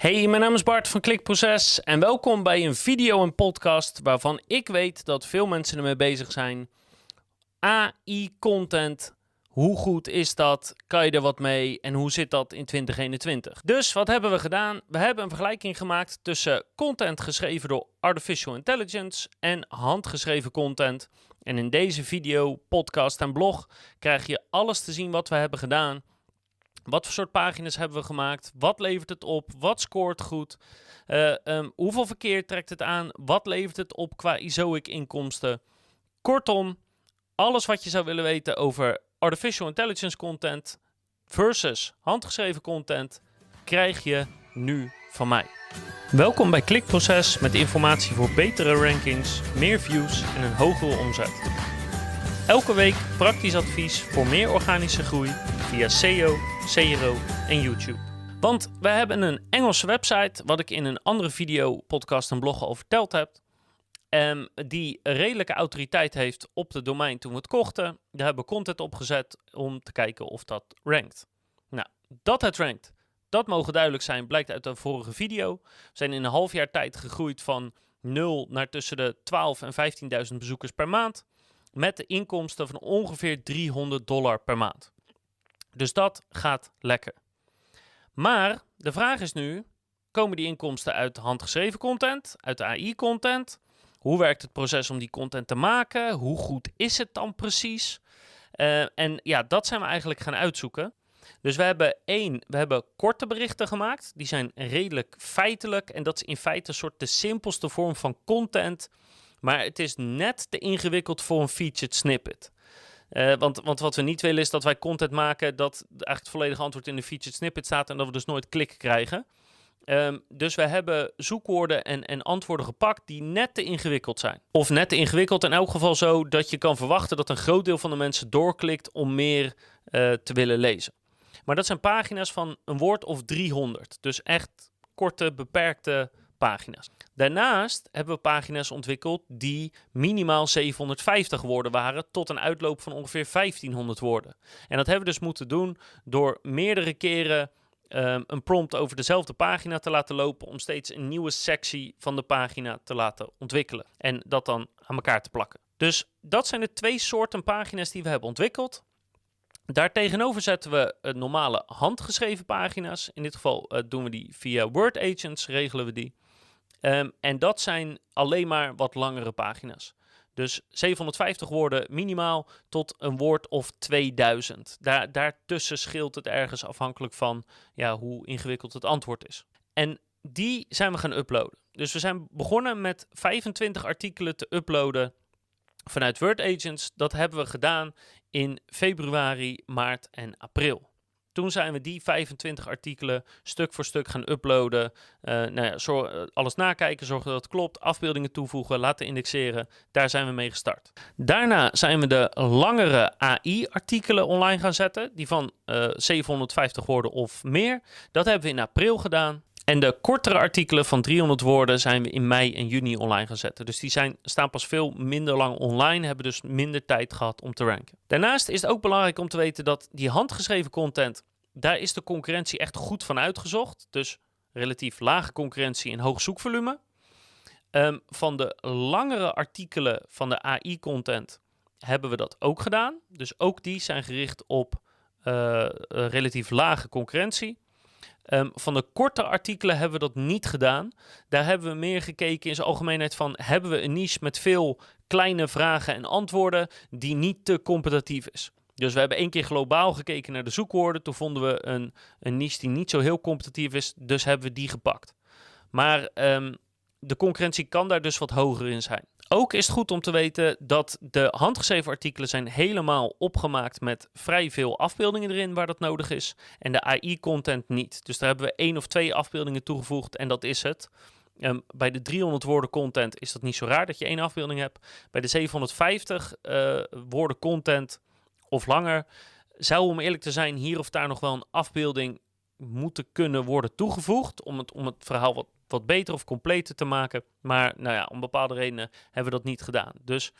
[0.00, 4.40] Hey, mijn naam is Bart van Klikproces en welkom bij een video en podcast waarvan
[4.46, 6.68] ik weet dat veel mensen ermee bezig zijn.
[7.58, 9.14] AI-content,
[9.48, 10.74] hoe goed is dat?
[10.86, 11.80] Kan je er wat mee?
[11.80, 13.60] En hoe zit dat in 2021?
[13.60, 14.80] Dus wat hebben we gedaan?
[14.88, 21.08] We hebben een vergelijking gemaakt tussen content geschreven door Artificial Intelligence en handgeschreven content.
[21.42, 25.58] En in deze video, podcast en blog krijg je alles te zien wat we hebben
[25.58, 26.02] gedaan.
[26.84, 28.52] Wat voor soort pagina's hebben we gemaakt?
[28.58, 29.50] Wat levert het op?
[29.58, 30.56] Wat scoort goed?
[31.06, 31.34] Uh,
[31.74, 33.08] hoeveel verkeer trekt het aan?
[33.12, 35.60] Wat levert het op qua ISOIC-inkomsten?
[36.22, 36.78] Kortom,
[37.34, 40.78] alles wat je zou willen weten over artificial intelligence content
[41.26, 43.20] versus handgeschreven content
[43.64, 45.46] krijg je nu van mij.
[46.10, 51.69] Welkom bij Klikproces met informatie voor betere rankings, meer views en een hogere omzet.
[52.50, 56.36] Elke week praktisch advies voor meer organische groei via SEO,
[56.66, 57.16] CRO
[57.48, 57.98] en YouTube.
[58.40, 62.62] Want we hebben een Engelse website, wat ik in een andere video, podcast en blog
[62.62, 63.30] al verteld heb.
[64.08, 67.98] Um, die redelijke autoriteit heeft op de domein toen we het kochten.
[68.10, 71.26] Daar hebben we content opgezet om te kijken of dat rankt.
[71.68, 71.86] Nou,
[72.22, 72.92] dat het rankt,
[73.28, 75.60] dat mogen duidelijk zijn, blijkt uit de vorige video.
[75.62, 79.72] We zijn in een half jaar tijd gegroeid van 0 naar tussen de 12 en
[80.32, 81.24] 15.000 bezoekers per maand.
[81.72, 84.92] Met de inkomsten van ongeveer 300 dollar per maand.
[85.72, 87.14] Dus dat gaat lekker.
[88.12, 89.64] Maar de vraag is nu:
[90.10, 93.58] komen die inkomsten uit handgeschreven content, uit AI-content?
[93.98, 96.12] Hoe werkt het proces om die content te maken?
[96.12, 98.00] Hoe goed is het dan precies?
[98.54, 100.94] Uh, en ja, dat zijn we eigenlijk gaan uitzoeken.
[101.40, 104.12] Dus we hebben één, we hebben korte berichten gemaakt.
[104.14, 105.90] Die zijn redelijk feitelijk.
[105.90, 108.90] En dat is in feite een soort de simpelste vorm van content.
[109.40, 112.50] Maar het is net te ingewikkeld voor een featured snippet.
[113.10, 116.28] Uh, want, want wat we niet willen is dat wij content maken dat eigenlijk het
[116.28, 119.26] volledige antwoord in de featured snippet staat en dat we dus nooit klik krijgen.
[119.84, 124.40] Um, dus we hebben zoekwoorden en, en antwoorden gepakt die net te ingewikkeld zijn.
[124.50, 127.64] Of net te ingewikkeld, in elk geval zo dat je kan verwachten dat een groot
[127.64, 130.92] deel van de mensen doorklikt om meer uh, te willen lezen.
[131.44, 133.98] Maar dat zijn pagina's van een woord of 300.
[134.00, 134.50] Dus echt
[134.94, 136.90] korte, beperkte pagina's.
[137.14, 143.28] Daarnaast hebben we pagina's ontwikkeld die minimaal 750 woorden waren tot een uitloop van ongeveer
[143.32, 144.36] 1500 woorden.
[144.68, 147.50] En dat hebben we dus moeten doen door meerdere keren
[147.88, 152.16] um, een prompt over dezelfde pagina te laten lopen om steeds een nieuwe sectie van
[152.16, 155.60] de pagina te laten ontwikkelen en dat dan aan elkaar te plakken.
[155.76, 158.82] Dus dat zijn de twee soorten pagina's die we hebben ontwikkeld.
[159.72, 163.10] Daartegenover zetten we uh, normale handgeschreven pagina's.
[163.14, 166.14] In dit geval uh, doen we die via Word Agents, regelen we die.
[166.80, 169.94] Um, en dat zijn alleen maar wat langere pagina's.
[170.34, 174.76] Dus 750 woorden minimaal tot een woord of 2000.
[174.80, 179.44] Daar, daartussen scheelt het ergens afhankelijk van ja, hoe ingewikkeld het antwoord is.
[179.72, 181.58] En die zijn we gaan uploaden.
[181.72, 185.14] Dus we zijn begonnen met 25 artikelen te uploaden
[185.90, 186.90] vanuit Word Agents.
[186.94, 187.92] Dat hebben we gedaan
[188.30, 190.89] in februari, maart en april.
[191.32, 194.92] Toen zijn we die 25 artikelen stuk voor stuk gaan uploaden.
[195.22, 199.68] Uh, nou ja, zorg, uh, alles nakijken, zorgen dat het klopt, afbeeldingen toevoegen, laten indexeren.
[199.90, 200.92] Daar zijn we mee gestart.
[201.16, 207.10] Daarna zijn we de langere AI-artikelen online gaan zetten, die van uh, eh, 750 woorden
[207.10, 207.80] of meer.
[208.10, 209.42] Dat hebben we in april gedaan.
[209.70, 213.66] En de kortere artikelen van 300 woorden zijn we in mei en juni online zetten.
[213.66, 217.54] Dus die zijn, staan pas veel minder lang online, hebben dus minder tijd gehad om
[217.54, 217.98] te ranken.
[218.06, 221.22] Daarnaast is het ook belangrijk om te weten dat die handgeschreven content,
[221.52, 223.86] daar is de concurrentie echt goed van uitgezocht.
[223.90, 224.18] Dus
[224.52, 226.78] relatief lage concurrentie en hoog zoekvolume.
[227.70, 231.40] Um, van de langere artikelen van de AI-content
[231.78, 232.98] hebben we dat ook gedaan.
[233.08, 234.74] Dus ook die zijn gericht op
[235.24, 237.58] uh, relatief lage concurrentie.
[238.32, 240.90] Um, van de korte artikelen hebben we dat niet gedaan.
[241.28, 243.34] Daar hebben we meer gekeken in zijn algemeenheid van...
[243.36, 246.68] hebben we een niche met veel kleine vragen en antwoorden...
[246.90, 248.50] die niet te competitief is.
[248.74, 251.02] Dus we hebben één keer globaal gekeken naar de zoekwoorden.
[251.02, 253.92] Toen vonden we een, een niche die niet zo heel competitief is.
[253.96, 255.14] Dus hebben we die gepakt.
[255.70, 256.56] Maar um,
[256.98, 259.04] de concurrentie kan daar dus wat hoger in zijn.
[259.32, 264.08] Ook is het goed om te weten dat de handgeschreven artikelen zijn helemaal opgemaakt met
[264.12, 266.34] vrij veel afbeeldingen erin waar dat nodig is.
[266.58, 268.04] En de AI-content niet.
[268.04, 270.90] Dus daar hebben we één of twee afbeeldingen toegevoegd en dat is het.
[271.40, 274.60] Um, bij de 300 woorden content is dat niet zo raar dat je één afbeelding
[274.60, 274.86] hebt.
[275.10, 278.00] Bij de 750 uh, eh, woorden content
[278.48, 279.06] of langer
[279.56, 282.20] zou om eerlijk te zijn hier of daar nog wel een afbeelding
[282.56, 286.84] moeten kunnen worden toegevoegd om het, om het verhaal wat wat beter of completer te
[286.84, 287.24] maken.
[287.40, 289.92] Maar nou ja, om bepaalde redenen hebben we dat niet gedaan.
[290.04, 290.32] Dus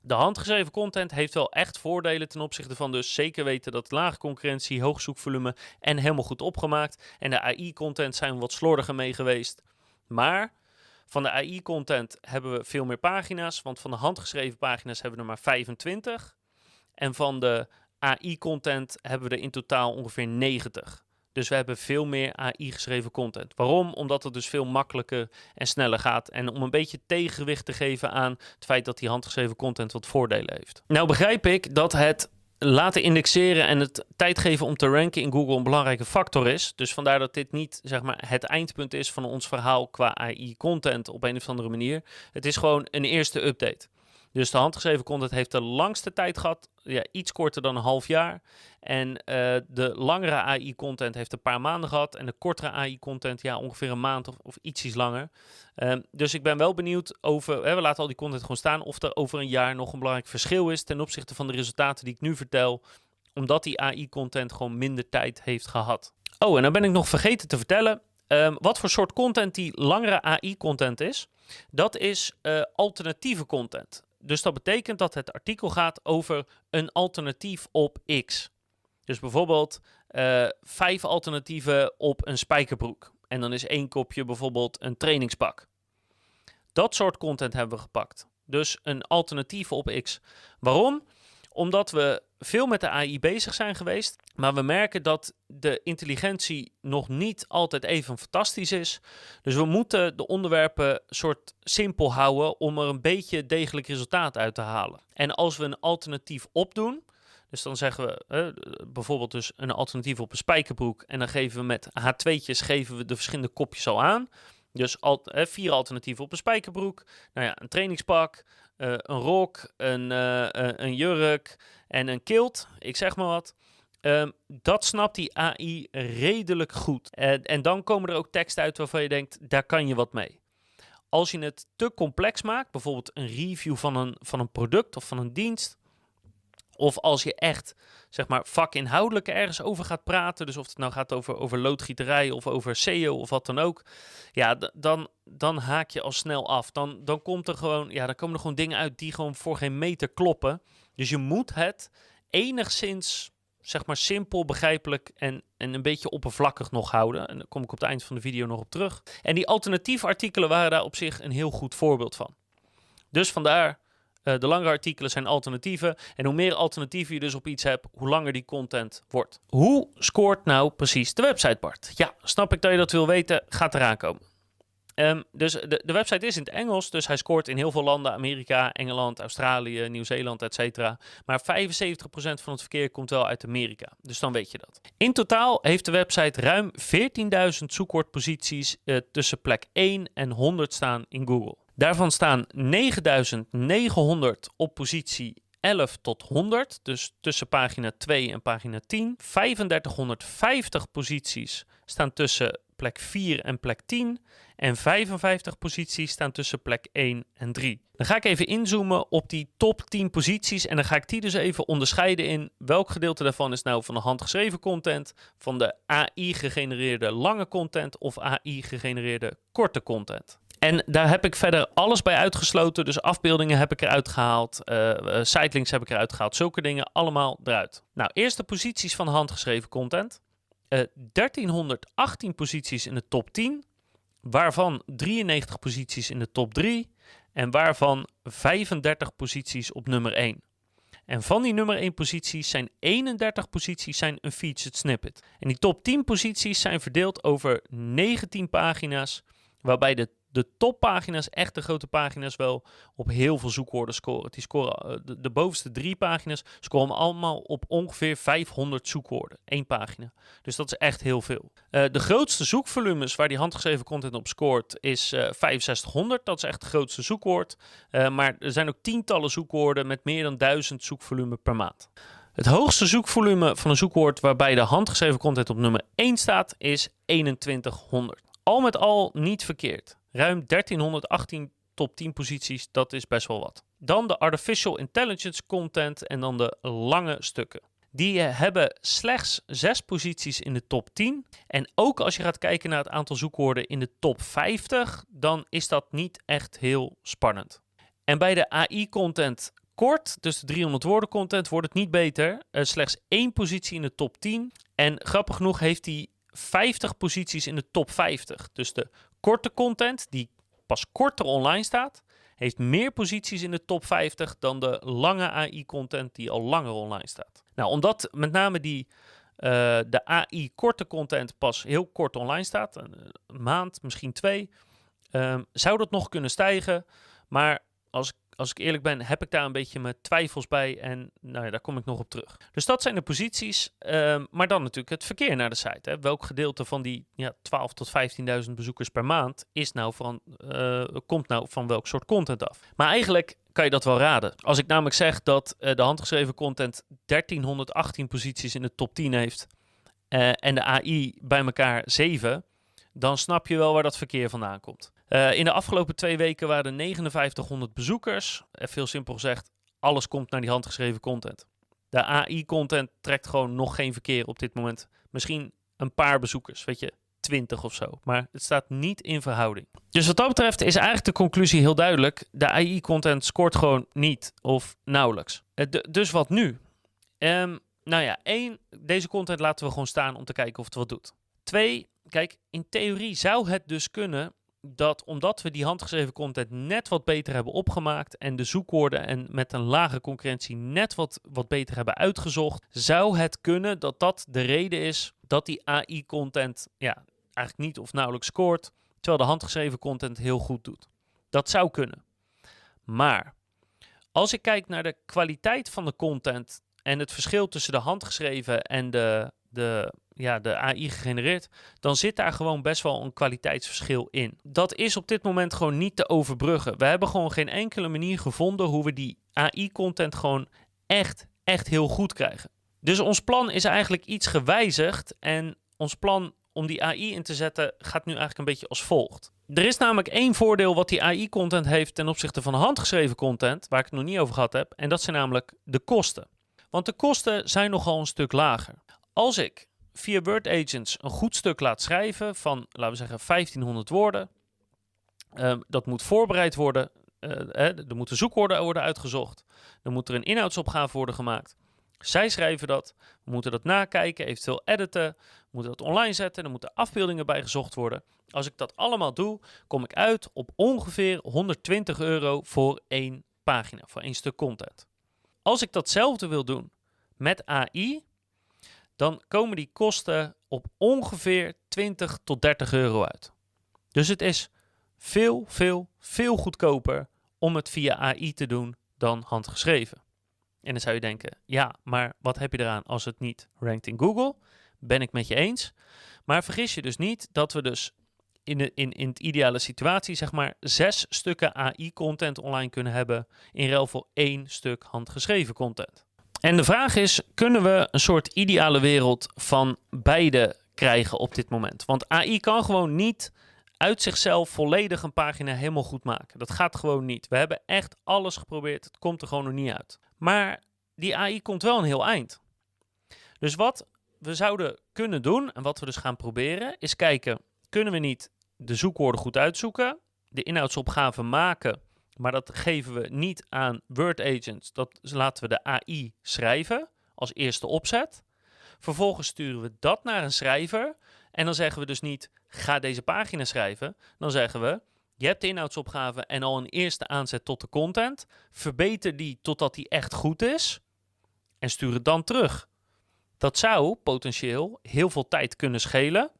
[0.00, 4.18] De handgeschreven content heeft wel echt voordelen ten opzichte van dus zeker weten dat lage
[4.18, 7.16] concurrentie, hoog zoekvolume en helemaal goed opgemaakt.
[7.18, 9.62] En de AI-content zijn we wat slordiger mee geweest.
[10.06, 10.52] Maar
[11.06, 15.24] van de AI-content hebben we veel meer pagina's, want van de handgeschreven pagina's hebben we
[15.26, 16.36] er maar 25.
[16.94, 17.66] En van de
[17.98, 21.04] AI-content hebben we er in totaal ongeveer 90.
[21.38, 23.52] Dus we hebben veel meer AI-geschreven content.
[23.56, 23.92] Waarom?
[23.94, 26.28] Omdat het dus veel makkelijker en sneller gaat.
[26.28, 30.06] En om een beetje tegenwicht te geven aan het feit dat die handgeschreven content wat
[30.06, 30.82] voordelen heeft.
[30.86, 35.32] Nou begrijp ik dat het laten indexeren en het tijd geven om te ranken in
[35.32, 36.72] Google een belangrijke factor is.
[36.76, 41.08] Dus vandaar dat dit niet zeg maar, het eindpunt is van ons verhaal qua AI-content
[41.08, 42.02] op een of andere manier.
[42.32, 43.88] Het is gewoon een eerste update.
[44.32, 48.06] Dus de handgeschreven content heeft de langste tijd gehad, ja, iets korter dan een half
[48.06, 48.42] jaar.
[48.80, 49.14] En uh,
[49.68, 52.16] de langere AI-content heeft een paar maanden gehad.
[52.16, 55.30] En de kortere AI-content, ja, ongeveer een maand of, of ietsjes langer.
[55.76, 58.82] Um, dus ik ben wel benieuwd over, hè, we laten al die content gewoon staan,
[58.82, 62.04] of er over een jaar nog een belangrijk verschil is ten opzichte van de resultaten
[62.04, 62.82] die ik nu vertel.
[63.34, 66.12] Omdat die AI-content gewoon minder tijd heeft gehad.
[66.38, 68.00] Oh, en dan ben ik nog vergeten te vertellen.
[68.26, 71.28] Um, wat voor soort content die langere AI-content is,
[71.70, 74.02] dat is uh, alternatieve content.
[74.18, 78.50] Dus dat betekent dat het artikel gaat over een alternatief op X.
[79.04, 79.80] Dus bijvoorbeeld
[80.10, 83.12] uh, vijf alternatieven op een spijkerbroek.
[83.28, 85.68] En dan is één kopje bijvoorbeeld een trainingspak.
[86.72, 88.28] Dat soort content hebben we gepakt.
[88.44, 90.20] Dus een alternatief op X.
[90.60, 91.02] Waarom?
[91.58, 96.72] Omdat we veel met de AI bezig zijn geweest, maar we merken dat de intelligentie
[96.80, 99.00] nog niet altijd even fantastisch is.
[99.42, 104.54] Dus we moeten de onderwerpen soort simpel houden om er een beetje degelijk resultaat uit
[104.54, 105.00] te halen.
[105.12, 107.04] En als we een alternatief opdoen,
[107.50, 111.66] dus dan zeggen we bijvoorbeeld dus een alternatief op een spijkerbroek en dan geven we
[111.66, 114.28] met H2'tjes geven we de verschillende kopjes al aan.
[114.72, 114.96] Dus
[115.32, 117.04] vier alternatieven op een spijkerbroek.
[117.34, 118.44] Nou ja, een trainingspak,
[118.78, 121.56] uh, een rok, een, een jurk,
[121.88, 123.54] en een kilt, ik zeg maar wat.
[124.00, 127.14] Um, dat snapt die AI redelijk goed.
[127.14, 130.12] En, en dan komen er ook teksten uit waarvan je denkt, daar kan je wat
[130.12, 130.40] mee.
[131.08, 135.04] Als je het te complex maakt, bijvoorbeeld een review van een, van een product of
[135.04, 135.76] van een dienst,
[136.78, 137.74] of als je echt,
[138.08, 142.30] zeg maar, vakinhoudelijk ergens over gaat praten, dus of het nou gaat over, over loodgieterij
[142.30, 143.84] of over SEO of wat dan ook,
[144.32, 146.70] ja, dan, dan haak je al snel af.
[146.70, 149.56] Dan, dan, komt er gewoon, ja, dan komen er gewoon dingen uit die gewoon voor
[149.56, 150.62] geen meter kloppen.
[150.94, 151.90] Dus je moet het
[152.30, 157.28] enigszins, zeg maar, simpel, begrijpelijk en, en een beetje oppervlakkig nog houden.
[157.28, 159.02] En daar kom ik op het eind van de video nog op terug.
[159.22, 162.34] En die alternatieve artikelen waren daar op zich een heel goed voorbeeld van.
[163.10, 163.78] Dus vandaar,
[164.24, 165.96] uh, de langere artikelen zijn alternatieven.
[166.16, 169.40] En hoe meer alternatieven je dus op iets hebt, hoe langer die content wordt.
[169.48, 171.92] Hoe scoort nou precies de website, Bart?
[171.94, 174.22] Ja, snap ik dat je dat wil weten, gaat eraan komen.
[174.98, 177.82] Um, dus de, de, website is in het Engels, dus hij scoort in heel veel
[177.82, 180.78] landen, Amerika, Engeland, Australië, Nieuw-Zeeland, etc.
[181.24, 181.44] Maar 75%
[182.12, 184.80] van het verkeer komt wel uit Amerika, dus dan weet je dat.
[184.96, 186.70] In totaal heeft de website ruim
[187.60, 191.56] 14.000 zoekwoordposities uh, tussen plek 1 en 100 staan in Google.
[191.78, 199.16] Daarvan staan 9.900 op positie 11 tot 100, dus tussen pagina 2 en pagina 10.
[199.16, 204.20] 3550 posities staan tussen plek 4 en plek 10.
[204.56, 207.82] En 55 posities staan tussen plek 1 en 3.
[207.92, 210.66] Dan ga ik even inzoomen op die top 10 posities.
[210.66, 213.94] En dan ga ik die dus even onderscheiden in welk gedeelte daarvan is nou van
[213.94, 220.38] de handgeschreven content, van de AI-gegenereerde lange content of AI-gegenereerde korte content.
[220.58, 222.84] En daar heb ik verder alles bij uitgesloten.
[222.84, 224.60] Dus afbeeldingen heb ik eruit gehaald.
[224.64, 225.24] Uh,
[225.62, 226.36] heb ik eruit gehaald.
[226.36, 227.82] Zulke dingen allemaal eruit.
[227.94, 230.20] Nou, eerst de posities van handgeschreven content.
[230.68, 230.80] Uh,
[231.12, 233.64] 1318 posities in de top 10
[234.20, 236.90] waarvan 93 posities in de top 3
[237.32, 240.42] en waarvan 35 posities op nummer 1.
[241.04, 245.22] En van die nummer 1 posities zijn 31 posities zijn een featured snippet.
[245.38, 249.22] En die top 10 posities zijn verdeeld over 19 pagina's,
[249.60, 252.64] waarbij de de toppagina's, echt de grote pagina's, wel
[252.96, 254.30] op heel veel zoekwoorden scoren.
[254.30, 259.38] Die scoren eh, de, bovenste drie pagina's scoren allemaal op ongeveer 500 zoekwoorden.
[259.44, 260.12] Eén pagina.
[260.42, 261.52] Dus dat is echt heel veel.
[261.70, 266.24] Uh, de grootste zoekvolumes waar die handgeschreven content op scoort is uh, eh, 6500.
[266.24, 267.56] Dat is echt het grootste zoekwoord.
[267.90, 271.88] Maar er zijn ook tientallen zoekwoorden met meer dan 1000 zoekvolume per maand.
[272.32, 276.88] Het hoogste zoekvolume van een zoekwoord waarbij de handgeschreven content op nummer 1 staat is
[277.04, 278.20] 2100.
[278.42, 279.96] Al met al niet verkeerd.
[280.18, 283.64] Ruim 1318 top 10 posities, dat is best wel wat.
[283.76, 287.60] Dan de artificial intelligence content en dan de lange stukken.
[287.90, 291.26] Die hebben slechts 6 posities in de top 10.
[291.46, 295.46] En ook als je gaat kijken naar het aantal zoekwoorden in de top 50, dan
[295.48, 297.60] is dat niet echt heel spannend.
[298.04, 302.42] En bij de AI-content kort, dus de 300 woorden content, wordt het niet beter.
[302.50, 304.52] Uh, slechts één positie in de top 10.
[304.74, 306.08] En grappig genoeg heeft hij
[306.38, 308.48] 50 posities in de top 50.
[308.52, 310.30] Dus de korte content, die
[310.66, 312.02] pas korter online staat,
[312.36, 317.08] heeft meer posities in de top 50 dan de lange AI-content die al langer online
[317.08, 317.44] staat.
[317.54, 318.86] Nou, omdat met name die,
[319.38, 319.50] uh,
[319.86, 322.94] de AI-korte content pas heel kort online staat, een,
[323.26, 324.50] maand, misschien twee,
[325.10, 326.84] um, zou dat nog kunnen stijgen.
[327.28, 327.58] Maar
[327.90, 330.80] als ik als ik eerlijk ben, heb ik daar een beetje mijn twijfels bij.
[330.80, 332.36] En nou ja, daar kom ik nog op terug.
[332.52, 333.74] Dus dat zijn de posities.
[333.78, 335.90] Ehm, maar dan natuurlijk het verkeer naar de site.
[335.90, 335.98] Hè.
[335.98, 337.88] Welk gedeelte van die ja, 12 tot
[338.46, 342.60] 15.000 bezoekers per maand is nou van, uh, komt nou van welk soort content af?
[342.76, 344.34] Maar eigenlijk kan je dat wel raden.
[344.36, 349.12] Als ik namelijk zeg dat uh, de handgeschreven content 1318 posities in de top 10
[349.12, 349.46] heeft.
[350.08, 352.44] Uh, en de AI bij elkaar 7.
[352.92, 354.92] Dan snap je wel waar dat verkeer vandaan komt.
[355.08, 358.42] Uh, in de afgelopen twee weken waren er 5900 bezoekers.
[358.52, 361.46] En veel simpel gezegd, alles komt naar die handgeschreven content.
[361.88, 364.88] De AI-content trekt gewoon nog geen verkeer op dit moment.
[365.10, 367.90] Misschien een paar bezoekers, weet je, 20 of zo.
[368.04, 369.66] Maar het staat niet in verhouding.
[369.90, 372.24] Dus wat dat betreft is eigenlijk de conclusie heel duidelijk.
[372.30, 375.42] De AI-content scoort gewoon niet of nauwelijks.
[375.54, 376.58] Uh, dus wat nu?
[377.18, 380.74] Um, nou ja, één, deze content laten we gewoon staan om te kijken of het
[380.74, 381.12] wat doet.
[381.42, 386.88] Twee, kijk, in theorie zou het dus kunnen dat omdat we die handgeschreven content net
[386.88, 391.48] wat beter hebben opgemaakt en de zoekwoorden en met een lage concurrentie net wat, wat
[391.48, 397.04] beter hebben uitgezocht, zou het kunnen dat dat de reden is dat die AI-content ja,
[397.32, 400.88] eigenlijk niet of nauwelijks scoort, terwijl de handgeschreven content heel goed doet.
[401.30, 402.04] Dat zou kunnen.
[402.84, 403.34] Maar
[404.12, 408.62] als ik kijk naar de kwaliteit van de content en het verschil tussen de handgeschreven
[408.62, 411.48] en de, de ja, de AI gegenereerd,
[411.80, 414.38] dan zit daar gewoon best wel een kwaliteitsverschil in.
[414.42, 416.78] Dat is op dit moment gewoon niet te overbruggen.
[416.78, 420.48] We hebben gewoon geen enkele manier gevonden hoe we die AI-content gewoon
[420.86, 422.50] echt, echt heel goed krijgen.
[422.80, 427.34] Dus ons plan is eigenlijk iets gewijzigd en ons plan om die AI in te
[427.34, 429.32] zetten gaat nu eigenlijk een beetje als volgt.
[429.46, 433.78] Er is namelijk één voordeel wat die AI-content heeft ten opzichte van handgeschreven content, waar
[433.78, 436.28] ik het nog niet over gehad heb, en dat zijn namelijk de kosten.
[436.70, 438.74] Want de kosten zijn nogal een stuk lager.
[439.18, 443.88] Als ik via Word Agents een goed stuk laat schrijven van, laten we zeggen, 1500
[443.88, 444.30] woorden.
[445.34, 446.90] Um, dat moet voorbereid worden.
[447.20, 449.44] Uh, er moeten zoekwoorden worden uitgezocht.
[449.82, 451.56] Er moet er een inhoudsopgave worden gemaakt.
[451.98, 452.94] Zij schrijven dat.
[453.24, 455.16] We moeten dat nakijken, eventueel editen.
[455.18, 456.44] We moeten dat online zetten.
[456.44, 458.02] Er moeten afbeeldingen bij gezocht worden.
[458.30, 463.82] Als ik dat allemaal doe, kom ik uit op ongeveer 120 euro voor één pagina,
[463.86, 464.86] voor één stuk content.
[465.42, 466.70] Als ik datzelfde wil doen
[467.16, 468.06] met AI,
[468.98, 473.32] dan komen die kosten op ongeveer 20 tot 30 euro uit.
[473.90, 474.50] Dus het is
[474.96, 480.02] veel, veel, veel goedkoper om het via AI te doen dan handgeschreven.
[480.60, 483.86] En dan zou je denken, ja, maar wat heb je eraan als het niet rankt
[483.86, 484.36] in Google?
[484.78, 485.72] Ben ik met je eens.
[486.24, 487.92] Maar vergis je dus niet dat we dus
[488.42, 493.26] in, de, in, in het ideale situatie, zeg maar, zes stukken AI-content online kunnen hebben
[493.52, 496.07] in ruil voor één stuk handgeschreven content.
[496.40, 501.48] En de vraag is: kunnen we een soort ideale wereld van beide krijgen op dit
[501.48, 501.84] moment?
[501.84, 503.32] Want AI kan gewoon niet
[503.76, 506.38] uit zichzelf volledig een pagina helemaal goed maken.
[506.38, 507.28] Dat gaat gewoon niet.
[507.28, 508.84] We hebben echt alles geprobeerd.
[508.84, 509.98] Het komt er gewoon nog niet uit.
[510.16, 510.62] Maar
[510.94, 512.40] die AI komt wel een heel eind.
[513.38, 513.86] Dus wat
[514.18, 518.30] we zouden kunnen doen en wat we dus gaan proberen is kijken: kunnen we niet
[518.56, 521.80] de zoekwoorden goed uitzoeken, de inhoudsopgave maken
[522.18, 524.72] maar dat geven we niet aan Word Agents.
[524.72, 528.22] Dat laten we de AI schrijven als eerste opzet.
[528.78, 530.96] Vervolgens sturen we dat naar een schrijver.
[531.30, 533.96] En dan zeggen we dus niet, ga deze pagina schrijven.
[534.18, 534.80] Dan zeggen we,
[535.14, 538.26] je hebt de inhoudsopgave en al een eerste aanzet tot de content.
[538.50, 540.80] Verbeter die totdat die echt goed is.
[541.58, 542.68] En stuur het dan terug.
[543.36, 546.30] Dat zou potentieel heel veel tijd kunnen schelen.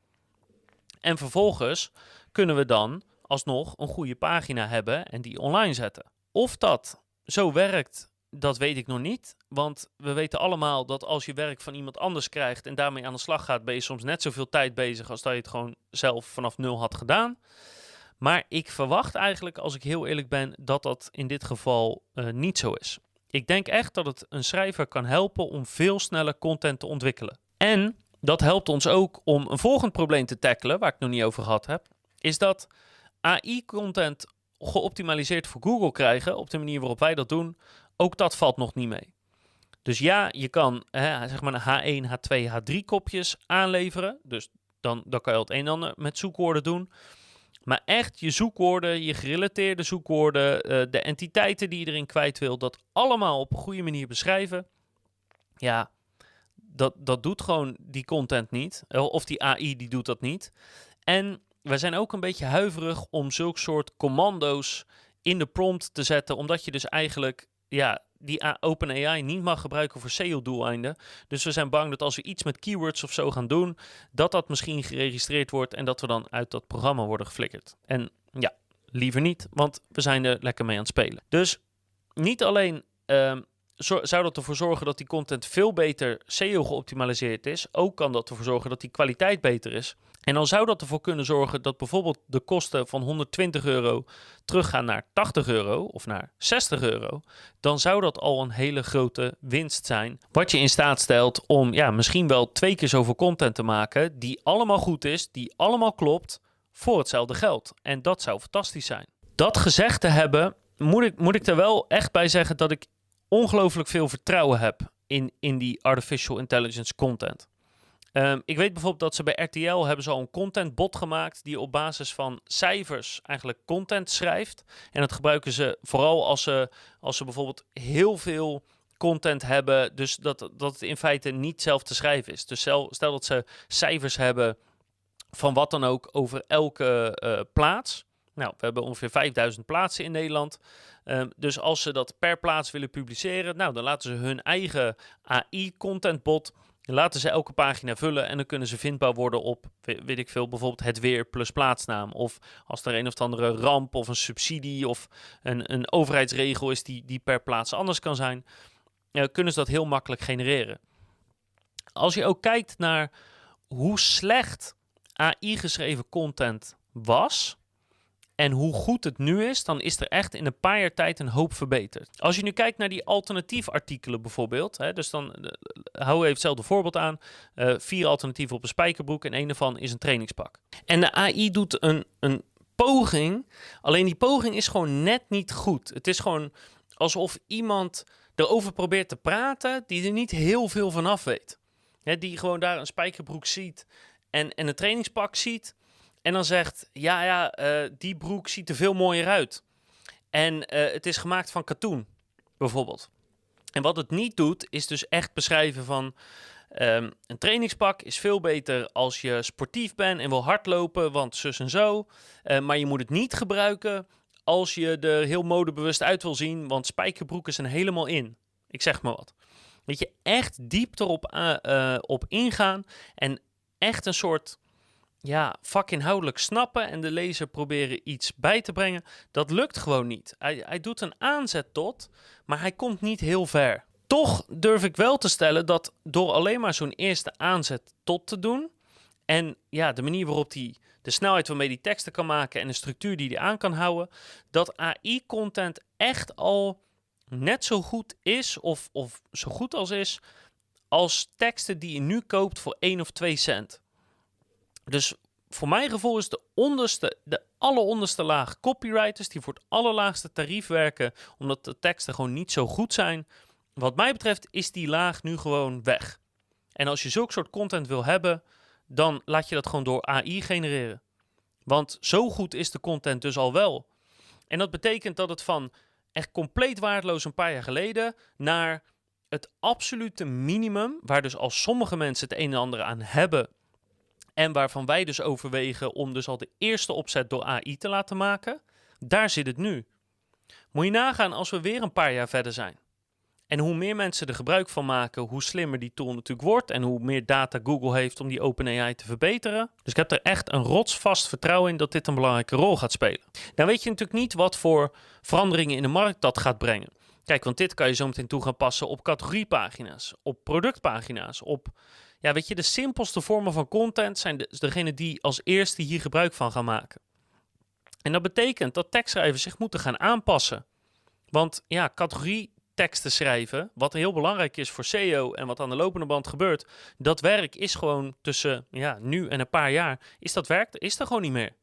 [1.00, 1.92] En vervolgens
[2.32, 6.04] kunnen we dan alsnog een goede pagina hebben en die online zetten.
[6.32, 9.36] Of dat zo werkt, dat weet ik nog niet.
[9.48, 13.12] Want we weten allemaal dat als je werk van iemand anders krijgt en daarmee aan
[13.12, 15.74] de slag gaat, ben je soms net zoveel tijd bezig als dat je het gewoon
[15.90, 17.38] zelf vanaf nul had gedaan.
[18.18, 22.30] Maar ik verwacht eigenlijk, als ik heel eerlijk ben, dat dat in dit geval uh,
[22.30, 22.98] niet zo is.
[23.30, 27.38] Ik denk echt dat het een schrijver kan helpen om veel sneller content te ontwikkelen.
[27.56, 31.22] En dat helpt ons ook om een volgend probleem te tackelen, waar ik nog niet
[31.22, 31.86] over gehad heb.
[32.18, 32.66] Is dat
[33.20, 34.26] AI-content
[34.58, 37.58] geoptimaliseerd voor Google krijgen, op de manier waarop wij dat doen,
[37.96, 39.14] ook dat valt nog niet mee.
[39.82, 44.18] Dus ja, je kan hè, zeg maar een H1, H2, H3 kopjes aanleveren.
[44.22, 44.48] Dus
[44.80, 46.90] dan, dan kan je het een en ander met zoekwoorden doen.
[47.62, 52.58] Maar echt je zoekwoorden, je gerelateerde zoekwoorden, eh, de entiteiten die je erin kwijt wil,
[52.58, 54.66] dat allemaal op een goede manier beschrijven.
[55.56, 55.90] Ja,
[56.54, 58.84] dat, dat doet gewoon die content niet.
[58.88, 60.52] Eh, of die AI die doet dat niet.
[61.04, 64.84] En we zijn ook een beetje huiverig om zulke soort commando's
[65.22, 70.00] in de prompt te zetten, omdat je dus eigenlijk ja, die OpenAI niet mag gebruiken
[70.00, 70.96] voor SEO-doeleinden.
[71.28, 73.78] Dus we zijn bang dat als we iets met keywords of zo gaan doen,
[74.12, 77.76] dat dat misschien geregistreerd wordt en dat we dan uit dat programma worden geflikkerd.
[77.84, 78.52] En ja,
[78.86, 81.22] liever niet, want we zijn er lekker mee aan het spelen.
[81.28, 81.58] Dus
[82.12, 83.40] niet alleen ehm,
[83.78, 88.30] zou dat ervoor zorgen dat die content veel beter SEO geoptimaliseerd is, ook kan dat
[88.30, 89.96] ervoor zorgen dat die kwaliteit beter is.
[90.20, 94.04] En dan zou dat ervoor kunnen zorgen dat bijvoorbeeld de kosten van 120 euro
[94.44, 97.20] teruggaan naar 80 euro of naar 60 euro.
[97.60, 100.20] Dan zou dat al een hele grote winst zijn.
[100.32, 104.18] Wat je in staat stelt om ja, misschien wel twee keer zoveel content te maken,
[104.18, 106.40] die allemaal goed is, die allemaal klopt,
[106.72, 107.72] voor hetzelfde geld.
[107.82, 109.06] En dat zou fantastisch zijn.
[109.34, 112.86] Dat gezegd te hebben, moet ik, moet ik er wel echt bij zeggen dat ik
[113.28, 117.48] ongelooflijk veel vertrouwen heb in, in die artificial intelligence content.
[118.12, 121.60] Um, ik weet bijvoorbeeld dat ze bij RTL hebben ze al een contentbot gemaakt die
[121.60, 124.64] op basis van cijfers eigenlijk content schrijft.
[124.92, 126.70] En dat gebruiken ze vooral als ze,
[127.00, 128.64] als ze bijvoorbeeld heel veel
[128.96, 132.46] content hebben, dus dat, dat het in feite niet zelf te schrijven is.
[132.46, 134.56] Dus stel, dat ze cijfers hebben
[135.30, 138.04] van wat dan ook over elke uh, plaats.
[138.34, 140.58] Nou, we hebben ongeveer 5000 plaatsen in Nederland.
[141.10, 144.96] Um, dus als ze dat per plaats willen publiceren, nou, dan laten ze hun eigen
[145.22, 146.52] AI-contentbot
[146.90, 150.48] laten ze elke pagina vullen en dan kunnen ze vindbaar worden op, weet ik veel,
[150.48, 152.12] bijvoorbeeld het weer plus plaatsnaam.
[152.12, 155.08] Of als er een of andere ramp of een subsidie of
[155.42, 158.44] een, een overheidsregel is die, die per plaats anders kan zijn,
[159.12, 160.80] uh, kunnen ze dat heel makkelijk genereren.
[161.92, 163.12] Als je ook kijkt naar
[163.66, 164.76] hoe slecht
[165.12, 167.57] AI-geschreven content was,
[168.38, 171.18] en hoe goed het nu is, dan is er echt in een paar jaar tijd
[171.18, 172.20] een hoop verbeterd.
[172.20, 175.50] Als je nu kijkt naar die alternatief artikelen bijvoorbeeld, hè, dus dan uh,
[175.92, 177.18] hou even hetzelfde voorbeeld aan.
[177.54, 180.58] Uh, vier alternatieven op een spijkerbroek en een daarvan is een trainingspak.
[180.84, 182.42] En de AI doet een, een
[182.74, 183.46] poging,
[183.80, 185.88] alleen die poging is gewoon net niet goed.
[185.94, 186.52] Het is gewoon
[186.94, 191.58] alsof iemand erover probeert te praten die er niet heel veel van af weet.
[192.02, 193.86] Hè, die gewoon daar een spijkerbroek ziet
[194.30, 195.76] en, en een trainingspak ziet
[196.22, 199.62] en dan zegt, ja, ja, uh, die broek ziet er veel mooier uit.
[200.30, 202.06] En uh, het is gemaakt van katoen,
[202.56, 203.10] bijvoorbeeld.
[203.72, 206.14] En wat het niet doet, is dus echt beschrijven van...
[206.78, 211.60] Um, een trainingspak is veel beter als je sportief bent en wil hardlopen, want zus
[211.60, 212.06] en zo.
[212.44, 214.06] Uh, maar je moet het niet gebruiken
[214.44, 218.36] als je er heel modebewust uit wil zien, want spijkerbroeken zijn helemaal in.
[218.70, 219.34] Ik zeg maar wat.
[219.84, 221.24] Weet je, echt diep erop
[222.00, 223.40] op ingaan en
[223.78, 224.58] echt een soort
[225.20, 230.34] ja, vakinhoudelijk snappen en de lezer proberen iets bij te brengen, dat lukt gewoon niet.
[230.38, 232.08] Hij, hij doet een aanzet tot,
[232.44, 233.84] maar hij komt niet heel ver.
[234.06, 238.38] Toch durf ik wel te stellen dat door alleen maar zo'n eerste aanzet tot te
[238.38, 238.70] doen
[239.24, 242.72] en ja, de manier waarop hij de snelheid waarmee hij teksten kan maken en de
[242.72, 244.08] structuur die hij aan kan houden,
[244.50, 246.82] dat AI-content echt al
[247.24, 250.20] net zo goed is of, of zo goed als is
[250.88, 253.80] als teksten die je nu koopt voor 1 of 2 cent.
[254.88, 255.14] Dus
[255.48, 260.66] voor mijn gevoel is de onderste, de alleronderste laag copywriters die voor het allerlaagste tarief
[260.66, 263.26] werken, omdat de teksten gewoon niet zo goed zijn.
[263.74, 266.18] Wat mij betreft is die laag nu gewoon weg.
[266.72, 268.42] En als je zulke soort content wil hebben,
[268.86, 271.02] dan laat je dat gewoon door AI genereren.
[271.64, 273.86] Want zo goed is de content dus al wel.
[274.46, 275.72] En dat betekent dat het van
[276.12, 278.82] echt compleet waardeloos een paar jaar geleden naar
[279.28, 283.48] het absolute minimum, waar dus al sommige mensen het een en ander aan hebben
[284.38, 288.16] en waarvan wij dus overwegen om dus al de eerste opzet door AI te laten
[288.16, 288.60] maken.
[288.98, 289.86] Daar zit het nu.
[290.70, 292.78] Moet je nagaan als we weer een paar jaar verder zijn.
[293.46, 296.70] En hoe meer mensen er gebruik van maken, hoe slimmer die tool natuurlijk wordt.
[296.70, 299.70] En hoe meer data Google heeft om die OpenAI te verbeteren.
[299.82, 302.92] Dus ik heb er echt een rotsvast vertrouwen in dat dit een belangrijke rol gaat
[302.92, 303.22] spelen.
[303.54, 306.92] Dan weet je natuurlijk niet wat voor veranderingen in de markt dat gaat brengen.
[307.24, 311.68] Kijk, want dit kan je zo meteen toe gaan passen op categoriepagina's, op productpagina's, op
[312.20, 316.00] ja, weet je, de simpelste vormen van content zijn de, degene die als eerste hier
[316.00, 317.00] gebruik van gaan maken.
[318.02, 320.66] En dat betekent dat tekstschrijvers zich moeten gaan aanpassen.
[321.28, 325.76] Want ja, categorie teksten schrijven, wat heel belangrijk is voor SEO en wat aan de
[325.76, 326.66] lopende band gebeurt,
[326.98, 330.98] dat werk is gewoon tussen ja, nu en een paar jaar, is dat werk is
[330.98, 331.56] er gewoon niet meer.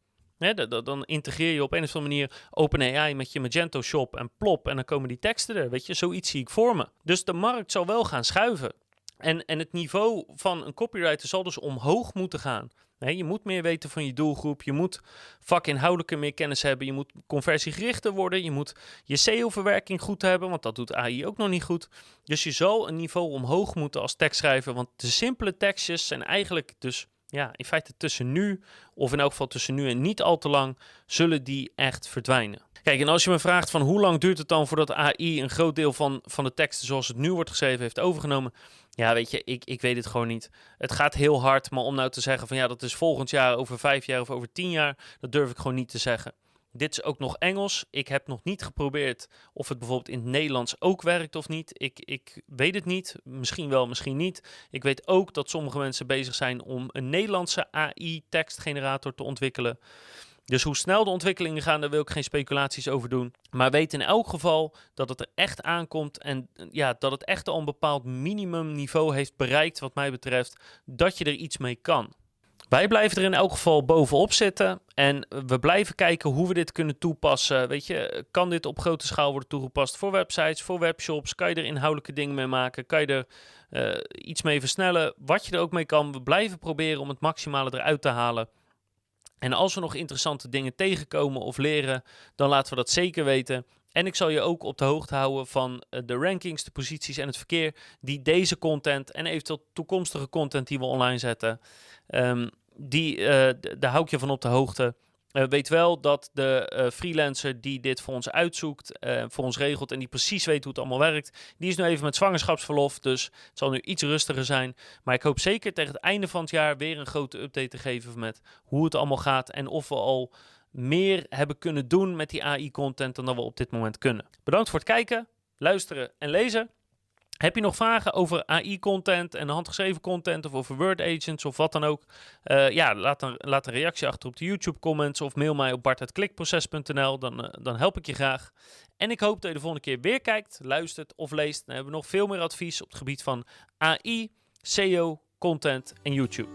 [0.84, 4.68] dan integreer je op een of andere manier OpenAI met je Magento shop en plop
[4.68, 5.70] en dan komen die teksten er.
[5.70, 6.88] Weet je, zoiets zie ik voor me.
[7.04, 8.74] Dus de markt zal wel gaan schuiven.
[9.17, 12.69] En, en het niveau van een copywriter zal dus omhoog moeten gaan.
[12.97, 14.63] je moet meer weten van je doelgroep.
[14.63, 15.01] Je moet
[15.39, 16.88] vakinhoudelijke meer kennis hebben.
[16.88, 18.43] Je moet conversiegerichter worden.
[18.43, 21.89] Je moet je SEO-verwerking goed hebben, want dat doet AI ook nog niet goed.
[22.23, 24.73] Dus je zal een niveau omhoog moeten als tekstschrijver.
[24.73, 28.62] Want de simpele tekstjes zijn eigenlijk dus ja, in feite tussen nu,
[28.93, 32.62] of in elk geval tussen nu en niet al te lang, zullen die echt verdwijnen.
[32.84, 35.49] Kijk, en als je me vraagt van hoe lang duurt het dan voordat AI een
[35.49, 38.54] groot deel van, van de teksten zoals het nu wordt geschreven heeft overgenomen?
[38.96, 40.50] Ja, weet je, ik, ik weet het gewoon niet.
[40.78, 43.56] Het gaat heel hard, maar om nou te zeggen van ja, dat is volgend jaar,
[43.56, 46.34] over vijf jaar of over tien jaar, dat durf ik gewoon niet te zeggen.
[46.78, 47.86] Dit is ook nog Engels.
[47.90, 51.72] Ik heb nog niet geprobeerd of het bijvoorbeeld in het Nederlands ook werkt of niet.
[51.74, 53.16] Ik, ik weet het niet.
[53.24, 54.68] Misschien wel, misschien niet.
[54.70, 59.80] Ik weet ook dat sommige mensen bezig zijn om een Nederlandse AI-tekstgenerator te ontwikkelen.
[60.46, 63.34] Dus hoe snel de ontwikkelingen gaan, daar wil ik geen speculaties over doen.
[63.50, 67.48] Maar weet in elk geval dat het er echt aankomt en ja, dat het echt
[67.48, 70.56] al een bepaald minimumniveau heeft bereikt, wat mij betreft,
[70.86, 72.14] dat je er iets mee kan.
[72.70, 76.72] Wij blijven er in elk geval bovenop zitten en we blijven kijken hoe we dit
[76.72, 77.68] kunnen toepassen.
[77.68, 81.36] Weet je, kan dit op grote schaal worden toegepast voor websites, voor webshops?
[81.36, 82.86] Kan je er inhoudelijke dingen mee maken?
[82.86, 83.26] Kan je er
[83.72, 85.14] uh, iets mee versnellen?
[85.18, 88.50] Wat je er ook mee kan, we blijven proberen om het maximale eruit te halen.
[89.39, 92.04] En als we nog interessante dingen tegenkomen of leren,
[92.36, 93.65] dan laten we dat zeker weten.
[93.91, 97.17] En ik zal je ook op de hoogte houden van eh, de rankings, de posities
[97.17, 101.60] en het verkeer die deze content en eventueel toekomstige content die we online zetten,
[102.08, 104.95] um, die, uh, daar hou ik je van op de hoogte.
[105.36, 109.91] Uh, weet wel dat de uh, freelancer die dit voor ons uitzoekt, voor ons regelt
[109.91, 113.24] en die precies weet hoe het allemaal werkt, die is nu even met zwangerschapsverlof, dus
[113.24, 114.76] het zal nu iets rustiger zijn.
[115.04, 117.78] Maar ik hoop zeker tegen het einde van het jaar weer een grote update te
[117.78, 120.34] geven met hoe het allemaal gaat en of we al
[120.69, 124.26] meer hebben kunnen doen met die AI-content dan dat we op dit moment kunnen.
[124.43, 126.69] Bedankt voor het kijken, luisteren en lezen.
[127.36, 131.71] Heb je nog vragen over AI-content en handgeschreven content of over Word Agents of wat
[131.71, 132.04] dan ook?
[132.45, 135.84] Uh, ja, laat een, laat een reactie achter op de YouTube-comments of mail mij op
[135.84, 137.19] bart.klikproces.nl.
[137.19, 138.52] Dan, uh, dan help ik je graag.
[138.98, 141.65] En ik hoop dat je de volgende keer weer kijkt, luistert of leest.
[141.65, 143.45] Dan hebben we nog veel meer advies op het gebied van
[143.78, 146.50] AI, SEO, content en YouTube.